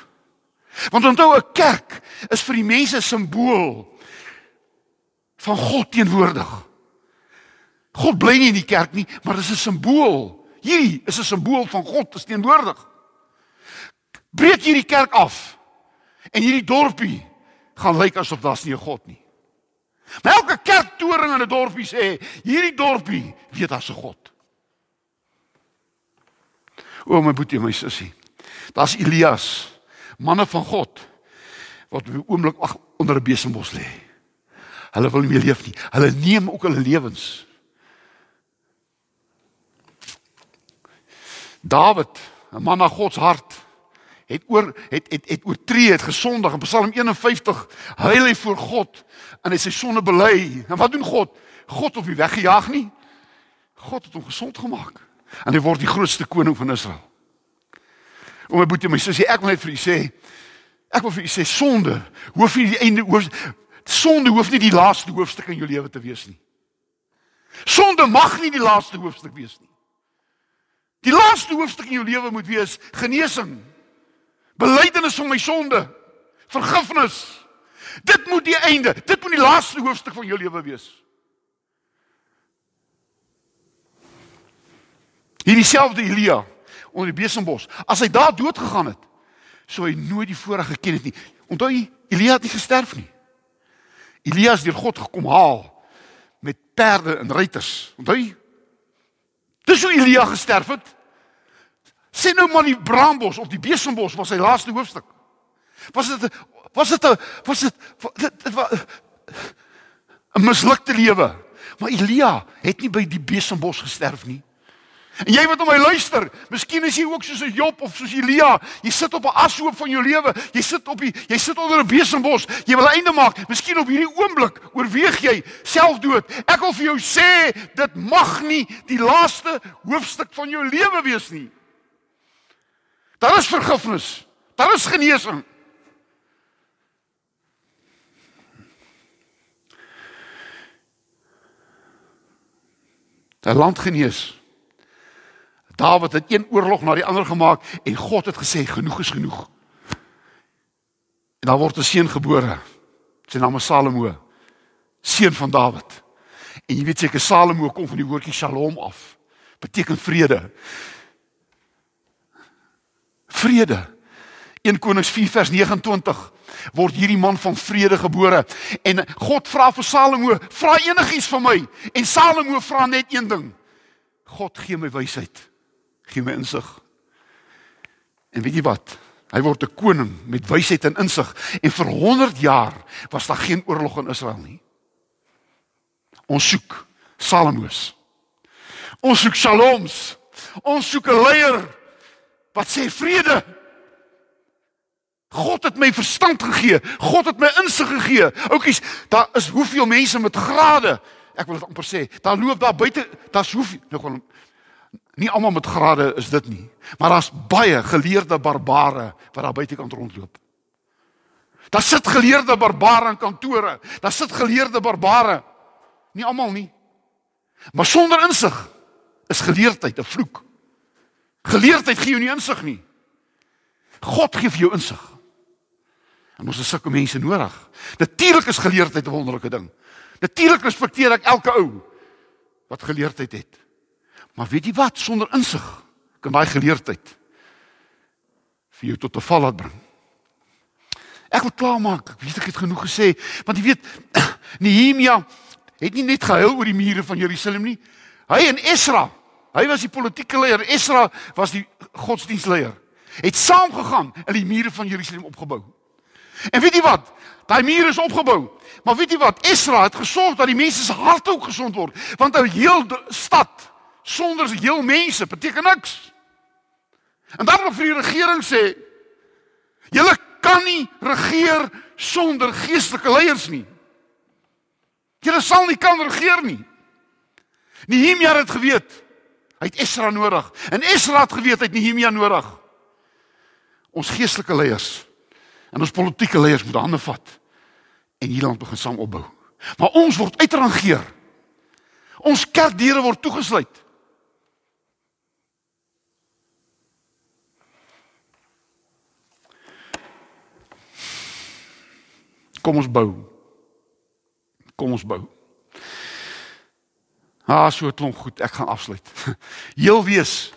[0.90, 3.99] Want onthou 'n kerk is vir die mense simbool
[5.40, 6.50] van God teenwoordig.
[8.00, 10.48] God bly nie in die kerk nie, maar dit is 'n simbool.
[10.62, 12.88] Hierdie is 'n simbool van God teenwoordig.
[14.30, 15.58] Breek hierdie kerk af
[16.32, 17.26] en hierdie dorpie
[17.76, 19.22] gaan lyk asof daar's nie 'n God nie.
[20.24, 24.32] Maar elke kerktoring in 'n dorpie sê, hierdie dorpie weet daar's 'n God.
[27.06, 28.14] O my boetie, my sussie.
[28.74, 29.72] Daar's Elias,
[30.18, 31.08] manne van God
[31.90, 32.56] wat op 'n oomblik
[32.98, 33.99] onder 'n besembos lê.
[34.92, 35.76] Hulle wil nie meer leef nie.
[35.94, 37.46] Hulle neem ook hulle lewens.
[41.62, 42.20] Dawid,
[42.52, 43.54] 'n man na God se hart,
[44.26, 49.04] het oor het het het oortree, het gesondig in Psalm 51 huil hy voor God
[49.42, 50.66] en hy sy sonde bely.
[50.68, 51.38] En wat doen God?
[51.66, 52.90] God het hom weggejaag nie.
[53.74, 55.00] God het hom gesond gemaak.
[55.46, 57.02] En hy word die grootste koning van Israel.
[58.50, 59.98] O my boetie, my sussie, ek wil net vir u sê,
[60.90, 62.00] ek wil vir u sê sonde
[62.34, 63.30] hoef nie die einde hoef
[63.90, 66.38] sonde hoef nie die laaste hoofstuk in jou lewe te wees nie.
[67.66, 69.70] Sonde mag nie die laaste hoofstuk wees nie.
[71.08, 73.58] Die laaste hoofstuk in jou lewe moet wees genesing.
[74.60, 75.82] Belydenis van my sonde.
[76.52, 77.20] Vergifnis.
[78.04, 80.86] Dit moet die einde, dit moet die laaste hoofstuk van jou lewe wees.
[85.46, 86.44] Hierdie selfde Elia
[86.92, 89.02] onder die besembos, as hy daar dood gegaan het,
[89.70, 91.14] sou hy nooit die voorreg geken het nie.
[91.50, 93.08] Onthou jy, Elia het nie gesterf nie.
[94.22, 95.62] Elia is deur God gekom haal
[96.40, 97.94] met perde en ruiters.
[97.98, 98.36] Onthou jy?
[99.70, 100.96] Dis hoe Elia gesterf het.
[102.12, 105.06] Sien nou maar die braambos of die besembos was sy laaste hoofstuk.
[105.96, 106.34] Was dit
[106.74, 107.06] was dit
[107.46, 107.76] was dit
[108.16, 108.86] dit, was
[110.34, 111.36] 'n mislukte lewe.
[111.80, 114.42] Maar Elia het nie by die besembos gesterf nie.
[115.26, 118.14] En jy wat na my luister, miskien is jy ook soos 'n Job of soos
[118.14, 118.60] Elia.
[118.82, 120.34] Jy sit op 'n ashoop van jou lewe.
[120.54, 122.48] Jy sit op die jy sit onder 'n besembos.
[122.66, 123.48] Jy wil einde maak.
[123.48, 126.24] Miskien op hierdie oomblik oorweeg jy selfdood.
[126.46, 131.30] Ek wil vir jou sê, dit mag nie die laaste hoofstuk van jou lewe wees
[131.30, 131.52] nie.
[133.18, 134.28] Daar is vergifnis.
[134.56, 135.44] Daar is genesing.
[143.40, 144.39] Daai land genees.
[145.80, 149.48] Dawid het een oorlog na die ander gemaak en God het gesê genoeg is genoeg.
[151.40, 152.60] En daar word 'n seun gebore.
[153.26, 154.18] Sy naam is Salomo,
[155.02, 156.04] seun van Dawid.
[156.66, 159.18] En jy weet seker Salomo kom van die woordjie Shalom af.
[159.60, 160.52] Beteken vrede.
[163.28, 163.98] Vrede.
[164.62, 166.32] 1 Konings 4 vers 29
[166.74, 168.46] word hierdie man van vrede gebore
[168.82, 173.54] en God vra vir Salomo, vra enigiets van my en Salomo vra net een ding.
[174.24, 175.49] God gee my wysheid
[176.10, 176.66] gee my insig.
[178.34, 178.98] En weet jy wat?
[179.30, 181.30] Hy word 'n koning met wysheid en insig
[181.62, 182.74] en vir 100 jaar
[183.10, 184.60] was daar geen oorlog in Israel nie.
[186.28, 186.86] Ons soek
[187.18, 187.96] Salomos.
[189.02, 190.18] Ons soek Shaloms.
[190.64, 191.68] Ons soek 'n leier
[192.54, 193.44] wat sê vrede.
[195.30, 196.80] God het my verstand gegee.
[197.00, 198.32] God het my insig gegee.
[198.50, 201.00] Oukies, daar is hoeveel mense met grade.
[201.36, 204.24] Ek wil dit amper sê, daar loop daar buite, daar's hoeveel nou gewoon
[205.14, 209.94] Nie almal met grade is dit nie, maar daar's baie geleerde barbare wat daar buitekant
[209.94, 210.38] rondloop.
[211.70, 213.80] Daar sit geleerde barbare in kantore.
[214.00, 215.44] Daar sit geleerde barbare.
[216.12, 216.72] Nie almal nie.
[217.72, 218.70] Maar sonder insig
[219.28, 220.44] is geleerdheid 'n vloek.
[221.42, 222.84] Geleerdheid gee jou nie insig nie.
[224.00, 225.02] God gee vir jou insig.
[226.38, 227.70] En ons het sulke mense nodig.
[227.98, 229.70] Natuurlik is geleerdheid 'n wonderlike ding.
[230.20, 231.82] Natuurlik respekteer ek elke ou
[232.68, 233.60] wat geleerdheid het.
[234.40, 234.96] Maar weet jy wat?
[234.98, 235.64] Sonder insig
[236.24, 237.16] kan daai geleerdheid
[238.80, 239.74] vir jou tot 'n val laat bring.
[241.30, 242.16] Ek wil klaarmaak.
[242.20, 243.84] Weet ek het genoeg gesê, want jy weet
[244.64, 245.26] Nehemia
[245.80, 247.80] het nie net gehuil oor die mure van Jerusalem nie.
[248.28, 249.10] Hy en Esra,
[249.54, 252.72] hy was die politieke leier, Esra was die godsdienstleier.
[253.20, 255.64] Het saamgegaan en die mure van Jerusalem opgebou.
[256.52, 257.12] En weet jy wat?
[257.46, 258.48] Daai mure is opgebou.
[258.84, 259.46] Maar weet jy wat?
[259.46, 263.70] Esra het gesorg dat die mense se harte ook gesond word, want 'n heel stad
[264.10, 266.12] sonder heel mense beteken niks.
[267.38, 268.62] En dan wil vir die regering sê
[269.94, 271.68] julle kan nie regeer
[272.00, 273.66] sonder geestelike leiers nie.
[275.22, 276.60] Julle sal nie kan regeer nie.
[277.92, 278.98] Nehemia het geweet
[279.60, 282.48] hy het Esra nodig en Esra het geweet hy het Nehemia nodig.
[283.94, 284.90] Ons geestelike leiers
[285.70, 287.36] en ons politieke leiers moet hande vat
[288.20, 289.22] en hierdie land begin saam opbou.
[289.78, 291.04] Maar ons word uitrangeer.
[292.26, 293.84] Ons kerkdeure word toegesluit.
[302.70, 303.08] Kom ons bou.
[304.78, 305.24] Kom ons bou.
[307.50, 308.44] Ah, so klonk goed.
[308.46, 309.10] Ek gaan afsluit.
[309.80, 310.52] Heel wees.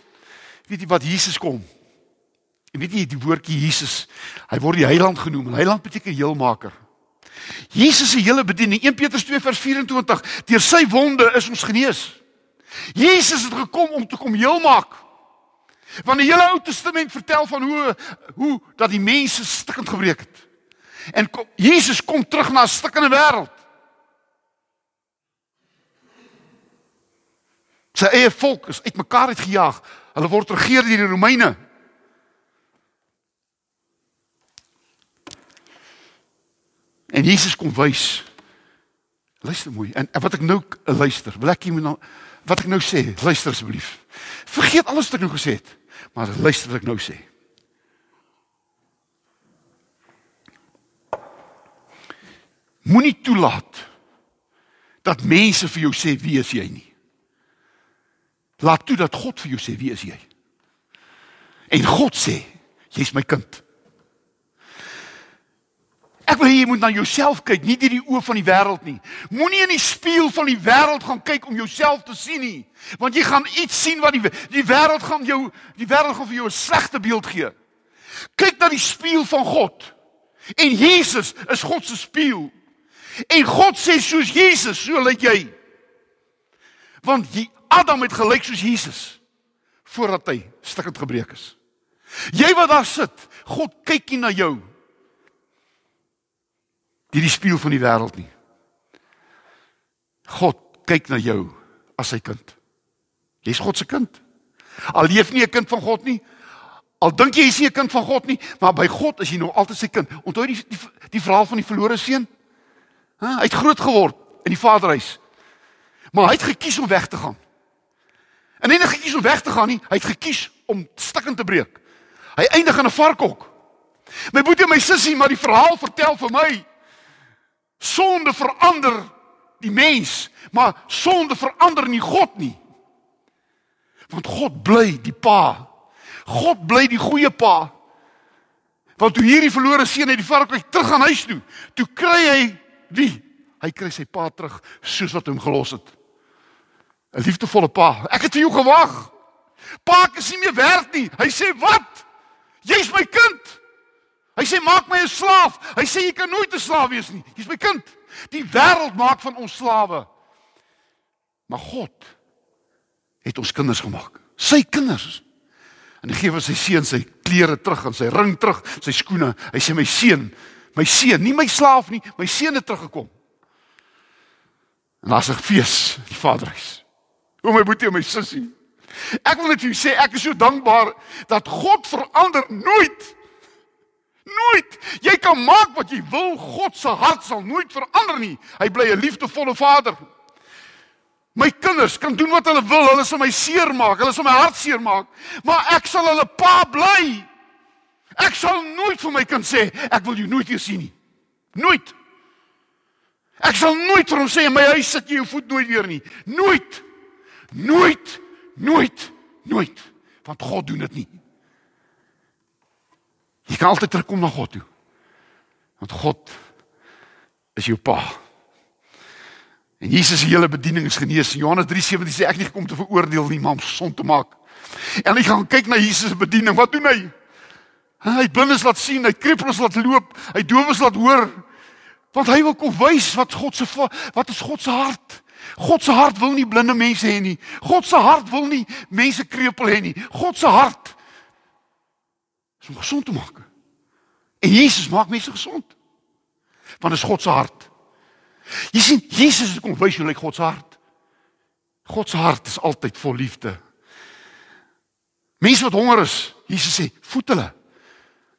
[0.68, 1.62] Weet jy wat Jesus kom?
[2.72, 4.02] En weet jy die woordjie Jesus,
[4.52, 5.48] hy word die heiland genoem.
[5.48, 6.76] En heiland beteken heelmaker.
[7.72, 10.20] Jesus se hele bediening 1 Petrus 2 vers 24,
[10.52, 12.04] deur sy wonde is ons genees.
[12.92, 14.92] Jesus het gekom om te kom heelmaak.
[16.04, 17.96] Want die hele Ou Testament vertel van hoe
[18.36, 20.48] hoe dat die mense stikkend gebreek het.
[21.10, 23.50] En kom, Jesus kom terug na 'n stikkende wêreld.
[27.92, 29.82] Sy eie volk is uitmekaar uitgejaag.
[30.12, 31.56] Hulle word regeer deur die Romeine.
[37.12, 38.24] En Jesus kom wys.
[39.40, 39.90] Luister mooi.
[39.92, 41.98] En, wat ek nou luister, wil ek moet nou
[42.48, 44.00] wat ek nou sê, luister asseblief.
[44.50, 45.68] Vergeet alles wat ek nou gesê het,
[46.16, 47.14] maar luister wat ek nou sê.
[52.82, 53.88] Moenie toelaat
[55.02, 56.88] dat mense vir jou sê wie is jy nie.
[58.62, 60.18] Laat toe dat God vir jou sê wie is jy.
[61.72, 62.38] En God sê,
[62.94, 63.62] jy's my kind.
[66.28, 68.84] Ek wil hê jy moet na jouself kyk, nie deur die oë van die wêreld
[68.86, 68.98] nie.
[69.34, 72.60] Moenie in die spieël van die wêreld gaan kyk om jouself te sien nie,
[73.02, 75.40] want jy gaan iets sien wat die die wêreld gaan jou
[75.80, 77.50] die wêreld gaan vir jou 'n slegte beeld gee.
[78.36, 79.94] Kyk na die spieël van God.
[80.56, 82.50] En Jesus is God se spieël.
[83.28, 85.38] En God sê soos Jesus, so lyk jy.
[87.04, 89.00] Want die Adam het gelyk soos Jesus
[89.92, 91.52] voordat hy stikkend gebreek is.
[92.32, 94.54] Jy wat daar sit, God kyk nie na jou
[97.12, 98.28] deur die spieël van die wêreld nie.
[100.40, 100.56] God
[100.88, 101.50] kyk na jou
[102.00, 102.54] as sy kind.
[103.44, 104.08] Jy's God se kind.
[104.96, 106.22] Al leef nie 'n kind van God nie.
[107.02, 109.38] Al dink jy jy's nie 'n kind van God nie, maar by God is jy
[109.38, 110.08] nog altyd sy kind.
[110.24, 110.78] Onthou die die,
[111.10, 112.26] die verhaal van die verlore seun?
[113.22, 115.18] Hy het groot geword in die vaderhuis.
[116.12, 117.36] Maar hy het gekies om weg te gaan.
[118.58, 121.46] En nie net gekies om weg te gaan nie, hy het gekies om stikkend te
[121.46, 121.78] breek.
[122.34, 123.50] Hy eindig in 'n varkhok.
[124.32, 126.64] My boetie en my sussie, maar die verhaal vertel vir my
[127.78, 129.02] sonde verander
[129.58, 132.58] die mens, maar sonde verander nie God nie.
[134.08, 135.68] Want God bly die pa.
[136.26, 137.72] God bly die goeie pa.
[138.96, 141.40] Want toe hierdie verlore seun uit die varkhok terug aan huis toe,
[141.74, 142.42] toe kry hy
[142.96, 143.22] wie?
[143.62, 145.86] Hy kry sy pa terug soos wat hom gelos het.
[147.12, 148.06] 'n Liefdevolle pa.
[148.10, 149.12] Ek het vir jou gewag.
[149.84, 151.10] Pa ek is nie meer werd nie.
[151.18, 152.04] Hy sê, "Wat?
[152.62, 153.60] Jy's my kind."
[154.36, 157.22] Hy sê, "Maak my 'n slaaf." Hy sê, "Jy kan nooit 'n slaaf wees nie.
[157.36, 157.82] Jy's my kind."
[158.30, 160.06] Die wêreld maak van ons slawe.
[161.46, 162.04] Maar God
[163.22, 164.20] het ons kinders gemaak.
[164.36, 165.22] Sy kinders.
[166.02, 169.36] En hy gee vir sy seun sy klere terug en sy ring terug, sy skoene.
[169.52, 170.34] Hy sê my seun,
[170.74, 173.10] my seun, nie my slaaf nie, my seun het teruggekom.
[175.02, 176.84] En daar's 'n fees, die Vaderhuis.
[177.42, 178.50] O my boetie en my sussie.
[179.22, 180.92] Ek wil net vir jou sê ek is so dankbaar
[181.26, 183.16] dat God verander nooit.
[184.22, 184.78] Nooit.
[185.00, 188.38] Jy kan maak wat jy wil, God se hart sal nooit verander nie.
[188.58, 189.96] Hy bly 'n liefdevolle Vader.
[191.32, 194.56] My kinders kan doen wat hulle wil, hulle sal my seermaak, hulle sal my hart
[194.56, 195.06] seermaak,
[195.44, 197.24] maar ek sal hulle pa bly.
[198.16, 200.92] Ek sal nooit vir my kind sê ek wil jou nooit weer sien nie.
[201.54, 201.94] Nooit.
[203.42, 205.88] Ek sal nooit vir hom sê in my huis sit jy jou voet nooit weer
[205.88, 206.00] nie.
[206.30, 206.82] Nooit.
[207.52, 208.18] Nooit.
[208.54, 209.08] Nooit.
[209.50, 209.82] Nooit.
[210.26, 211.08] Want God doen dit nie.
[213.50, 214.62] Jy kan altyd terugkom na God toe.
[215.82, 216.36] Want God
[217.58, 217.98] is jou pa.
[219.82, 221.34] En Jesus se hele bediening is genees.
[221.34, 224.38] Johannes 3:17 sê ek nie gekom te veroordeel nie, maar om gesond te maak.
[225.02, 226.56] En jy gaan kyk na Jesus se bediening.
[226.56, 227.10] Wat doen hy?
[228.02, 231.28] Hy blindes laat sien, hy krepeles laat loop, hy dowes laat hoor.
[232.12, 233.66] Want hy wil kom wys wat God se
[234.12, 235.20] wat is God se hart.
[235.56, 237.38] God se hart wil nie blinde mense hê nie.
[237.62, 239.94] God se hart wil nie mense krepeel hê nie.
[240.12, 240.94] God se hart
[242.62, 243.40] is om gesond te maak.
[244.42, 245.64] En Jesus maak mense gesond.
[246.80, 247.70] Want is God se hart.
[248.74, 250.78] Jy sien, Jesus kom wys hoe lyk God se hart.
[251.86, 253.54] God se hart is altyd vol liefde.
[255.42, 257.48] Mense wat honger is, Jesus sê, voed hulle.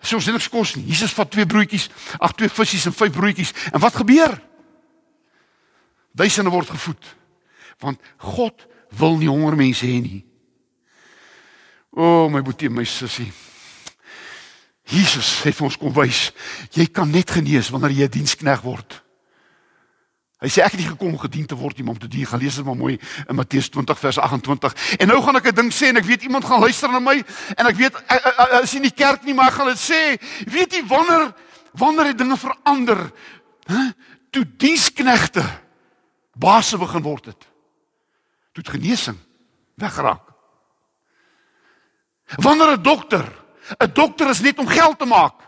[0.04, 0.84] So ons niks kos nie.
[0.92, 1.88] Jesus vat twee broodjies,
[2.20, 3.54] ag twee visse en vyf broodjies.
[3.72, 4.36] En wat gebeur?
[6.13, 7.16] Duisende word gevoed.
[7.80, 8.68] Want God
[9.00, 10.22] wil nie honger mense hê nie.
[11.94, 13.32] O, oh, my boetie, my sussie.
[14.89, 16.32] Jesus sê vir ons kom wys,
[16.76, 19.03] jy kan net genees wanneer jy 'n dienskneg word.
[20.43, 22.27] Hy sê ek het nie gekom om gedien te word nie, maar om te dien.
[22.27, 24.73] Gaan lees dit maar mooi in Matteus 20 vers 28.
[24.99, 27.23] En nou gaan ek 'n ding sê en ek weet iemand gaan luister na my
[27.56, 27.95] en ek weet
[28.62, 30.19] as jy nie kerk nie, maar gaan dit sê.
[30.51, 31.34] Weet jy wanneer
[31.71, 33.12] wanneer het dinge verander?
[33.65, 33.93] Hæ?
[34.32, 35.43] Toe diensknegte
[36.36, 37.47] baase begin word het.
[38.51, 39.17] Toe genesing
[39.75, 40.27] weggeraak.
[42.36, 43.32] Wanneer 'n dokter,
[43.79, 45.39] 'n dokter is net om geld te maak,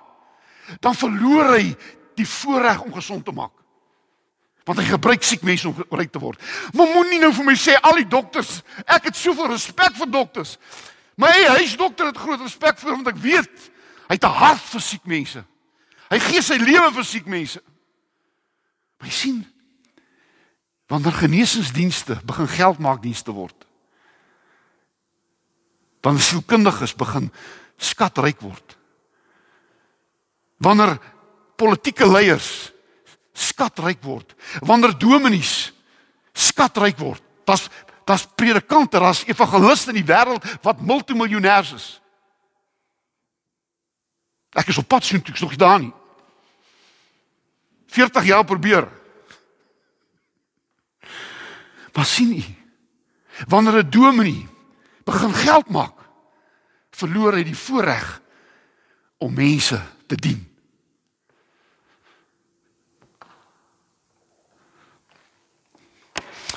[0.79, 1.75] dan verloor hy
[2.15, 3.64] die voorreg om gesond te maak.
[4.65, 6.41] Want hy gebruik siek mense om ryk te word.
[6.73, 10.55] Maar moenie nou vir my sê al die dokters, ek het soveel respek vir dokters.
[11.21, 13.69] My huisdokter het groot respek vir hom want ek weet
[14.09, 15.43] hy het 'n hart vir siek mense.
[16.09, 17.61] Hy gee sy lewe vir siek mense.
[18.99, 19.45] Maar jy sien
[20.87, 23.65] wanneer genesingsdienste begin geld maak dienste word.
[26.01, 27.31] Dan sielkundiges begin
[27.77, 28.77] skatryk word.
[30.57, 30.99] Wanneer
[31.57, 32.71] politieke leiers
[33.35, 34.35] skatryk word.
[34.63, 35.73] Wanneer dominees
[36.33, 37.21] skatryk word.
[37.45, 37.69] Das
[38.05, 41.85] das predikante, das evangeliste in die wêreld wat multimiljonêers is.
[44.55, 45.93] Ek is op pad soontoe, ek's nog nie daar nie.
[47.95, 48.87] 40 jaar probeer.
[51.95, 52.43] Maar sien u?
[53.49, 54.47] Wanneer 'n dominee
[55.03, 55.97] begin geld maak,
[56.91, 58.21] verloor hy die voorreg
[59.17, 60.54] om mense te dien.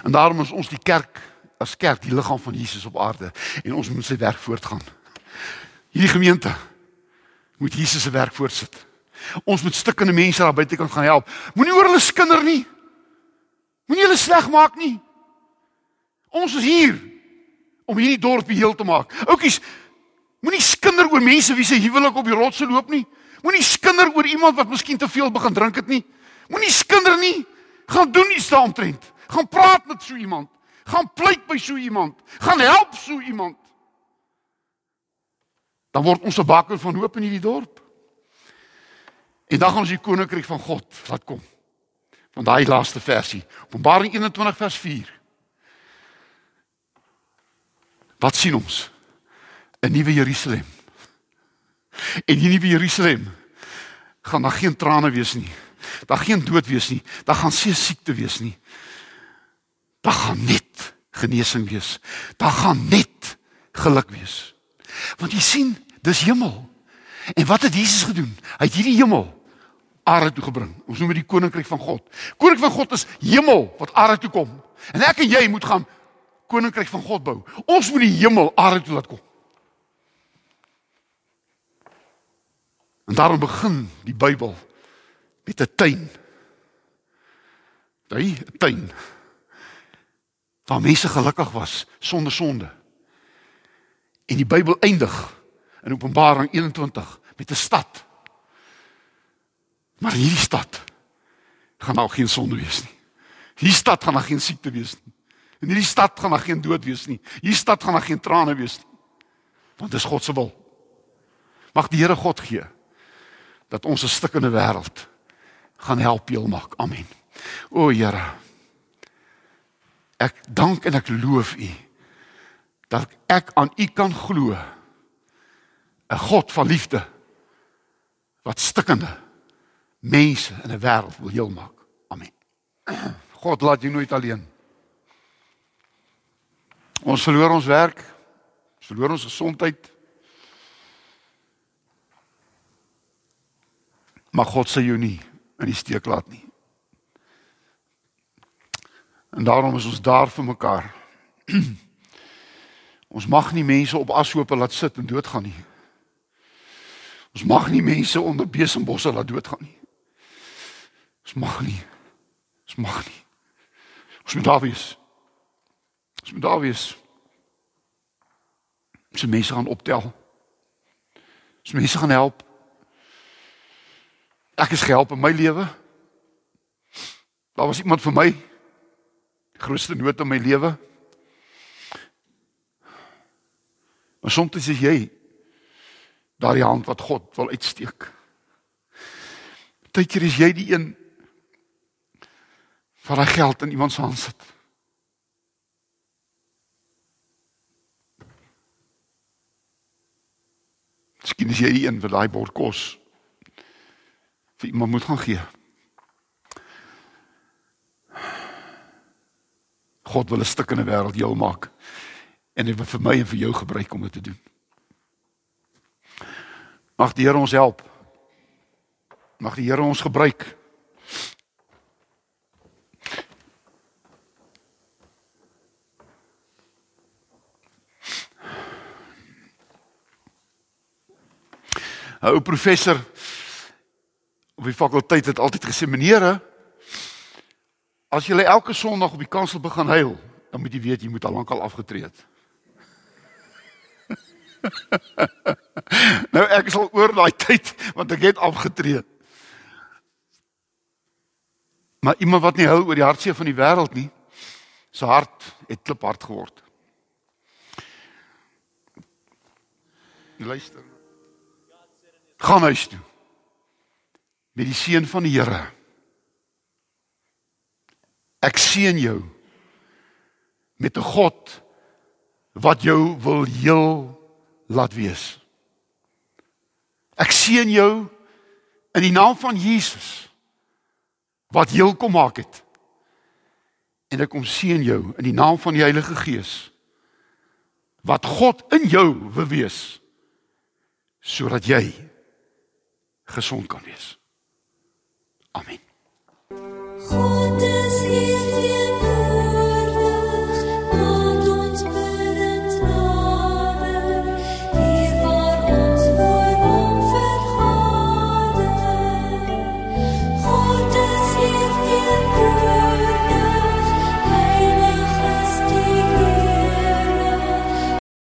[0.09, 1.19] En daarom is ons die kerk
[1.61, 3.29] as kerk die liggaam van Jesus op aarde
[3.61, 4.81] en ons moet sy werk voortgaan.
[5.93, 6.55] Hierdie gemeente
[7.61, 8.87] moet Jesus se werk voortsit.
[9.45, 11.29] Ons moet stikkende mense daar buite kan gaan help.
[11.53, 12.63] Moenie oor hulle skinder nie.
[13.85, 14.95] Moenie hulle sleg maak nie.
[16.33, 16.97] Ons is hier
[17.85, 19.13] om hierdie dorp heel te maak.
[19.29, 19.61] Oukies,
[20.41, 23.05] moenie skinder oor mense wie se huwelik op die rotse loop nie.
[23.45, 26.01] Moenie skinder oor iemand wat miskien te veel begin drink het nie.
[26.49, 27.45] Moenie skinder nie.
[27.93, 29.13] Gaan doen iets daaromtrent.
[29.29, 30.51] Gaan praat met so iemand.
[30.85, 32.21] Gaan pleit by so iemand.
[32.39, 33.57] Gaan help so iemand.
[35.99, 37.83] dan word ons 'n baker van hoop in hierdie dorp.
[39.47, 41.43] En dan gaan ons die koninkryk van God laat kom.
[42.33, 45.21] Van daai laaste versie, Openbaring 21 vers 4.
[48.19, 48.91] Wat sien ons?
[49.81, 50.65] 'n Nuwe Jerusalem.
[52.25, 53.35] En die nuwe Jerusalem
[54.23, 55.49] gaan daar geen trane wees nie.
[56.07, 57.03] Daar geen dood wees nie.
[57.25, 58.59] Daar gaan se siekte wees nie.
[60.09, 62.01] Daar gaan net genesing wees.
[62.37, 63.37] Daar gaan net
[63.73, 64.55] geluk wees.
[65.21, 66.65] Want jy sien, dis hemel.
[67.35, 68.31] En wat het Jesus gedoen?
[68.57, 69.27] Hy het hierdie hemel
[70.09, 70.71] aarde toe gebring.
[70.89, 72.01] Ons noem dit die koninkryk van God.
[72.41, 74.55] Koninkryk van God is hemel wat aarde toe kom.
[74.97, 75.85] En ek en jy moet gaan
[76.49, 77.37] koninkryk van God bou.
[77.67, 79.21] Ons moet die hemel aarde toe laat kom.
[83.13, 83.77] En daarom begin
[84.09, 84.57] die Bybel
[85.45, 86.09] met 'n tuin.
[88.09, 88.89] Daai tuin.
[90.69, 92.69] Waar mense gelukkig was sonder sonde.
[94.25, 95.41] En die Bybel eindig
[95.83, 98.05] in Openbaring 21 met 'n stad.
[99.99, 100.85] Maar hierdie stad
[101.79, 102.99] gaan daar geen sonde wees nie.
[103.55, 105.15] Hierdie stad gaan daar geen siekte wees nie.
[105.59, 107.21] In hierdie stad gaan daar geen dood wees nie.
[107.41, 108.99] Hierdie stad gaan daar geen trane wees nie.
[109.77, 110.77] Want dis God se wil.
[111.73, 112.65] Mag die Here God gee
[113.69, 115.09] dat ons 'n stikkende wêreld
[115.77, 116.73] gaan help heel maak.
[116.77, 117.07] Amen.
[117.71, 118.48] O Here.
[120.19, 121.71] Ek dank en ek loof U
[122.89, 124.57] dat ek aan U kan glo.
[126.09, 127.07] 'n God van liefde
[128.43, 129.21] wat stikkende
[130.01, 131.77] mense in 'n wêreld wil heel maak.
[132.09, 132.33] Amen.
[133.33, 134.49] God laat jou nooit alleen.
[137.03, 137.99] Ons verloor ons werk.
[138.77, 139.93] Ons verloor ons gesondheid.
[144.31, 145.21] Maar God sê jou nie
[145.59, 146.48] in die steek laat nie.
[149.31, 150.95] En daarom is ons daar vir mekaar.
[153.17, 155.65] ons mag nie mense op ashope laat sit en doodgaan nie.
[157.33, 159.79] Ons mag nie mense onder besembosse laat doodgaan nie.
[161.23, 161.83] Ons mag nie.
[162.67, 163.21] Ons mag nie.
[164.25, 164.99] Ons moet daar wees.
[166.23, 166.97] Ons moet daar wees.
[169.13, 170.03] Ons moet mense gaan optel.
[171.61, 172.43] Ons moet mense gaan help.
[174.55, 175.69] Ek is gehelp in my lewe.
[177.55, 178.48] Daar was iemand vir my
[179.59, 180.77] grootste nood in my lewe.
[184.21, 184.97] Maar soms is jy
[186.39, 188.13] daardie hand wat God wil uitsteek.
[189.89, 190.93] Partykeer is jy die een
[193.09, 194.49] wat daai geld in iemand se hand sit.
[201.25, 202.99] Miskien is jy die een wat daai bord kos
[204.59, 205.41] vir iemand moet gaan gee.
[210.09, 211.71] God wil 'n stuk in die wêreld heel maak
[212.55, 214.39] en dit wil vir my en vir jou gebruik om dit te doen.
[216.97, 217.83] Mag die Here ons help.
[219.39, 220.57] Mag die Here ons gebruik.
[232.21, 232.99] Ou professor
[234.59, 236.48] op die fakulteit het altyd gesê meneere
[238.09, 240.17] as jy elke Sondag op die kansel begin huil,
[240.51, 242.27] dan moet jy weet jy moet al lank al afgetree het.
[246.35, 249.05] nou ek is al oor daai tyd want ek het afgetree.
[252.03, 254.09] Maar iemand wat nie hou oor die hartseer van die wêreld nie,
[254.95, 256.63] sy hart het kliphard geword.
[260.39, 260.83] Luister.
[262.39, 263.01] Gaan huis toe.
[264.55, 265.78] Met die seën van die Here.
[268.41, 269.23] Ek seën jou
[270.77, 271.63] met 'n God
[272.53, 274.19] wat jou wil heel
[274.67, 275.41] laat wees.
[277.17, 278.07] Ek seën jou
[278.93, 280.29] in die naam van Jesus
[281.47, 282.63] wat heel kom maak het.
[284.09, 286.71] En ek kom seën jou in die naam van die Heilige Gees
[288.07, 290.01] wat God in jou wil wees
[291.21, 291.93] sodat jy
[293.29, 294.17] gesond kan wees.
[295.53, 295.88] Amen.
[297.07, 298.98] God is hier teen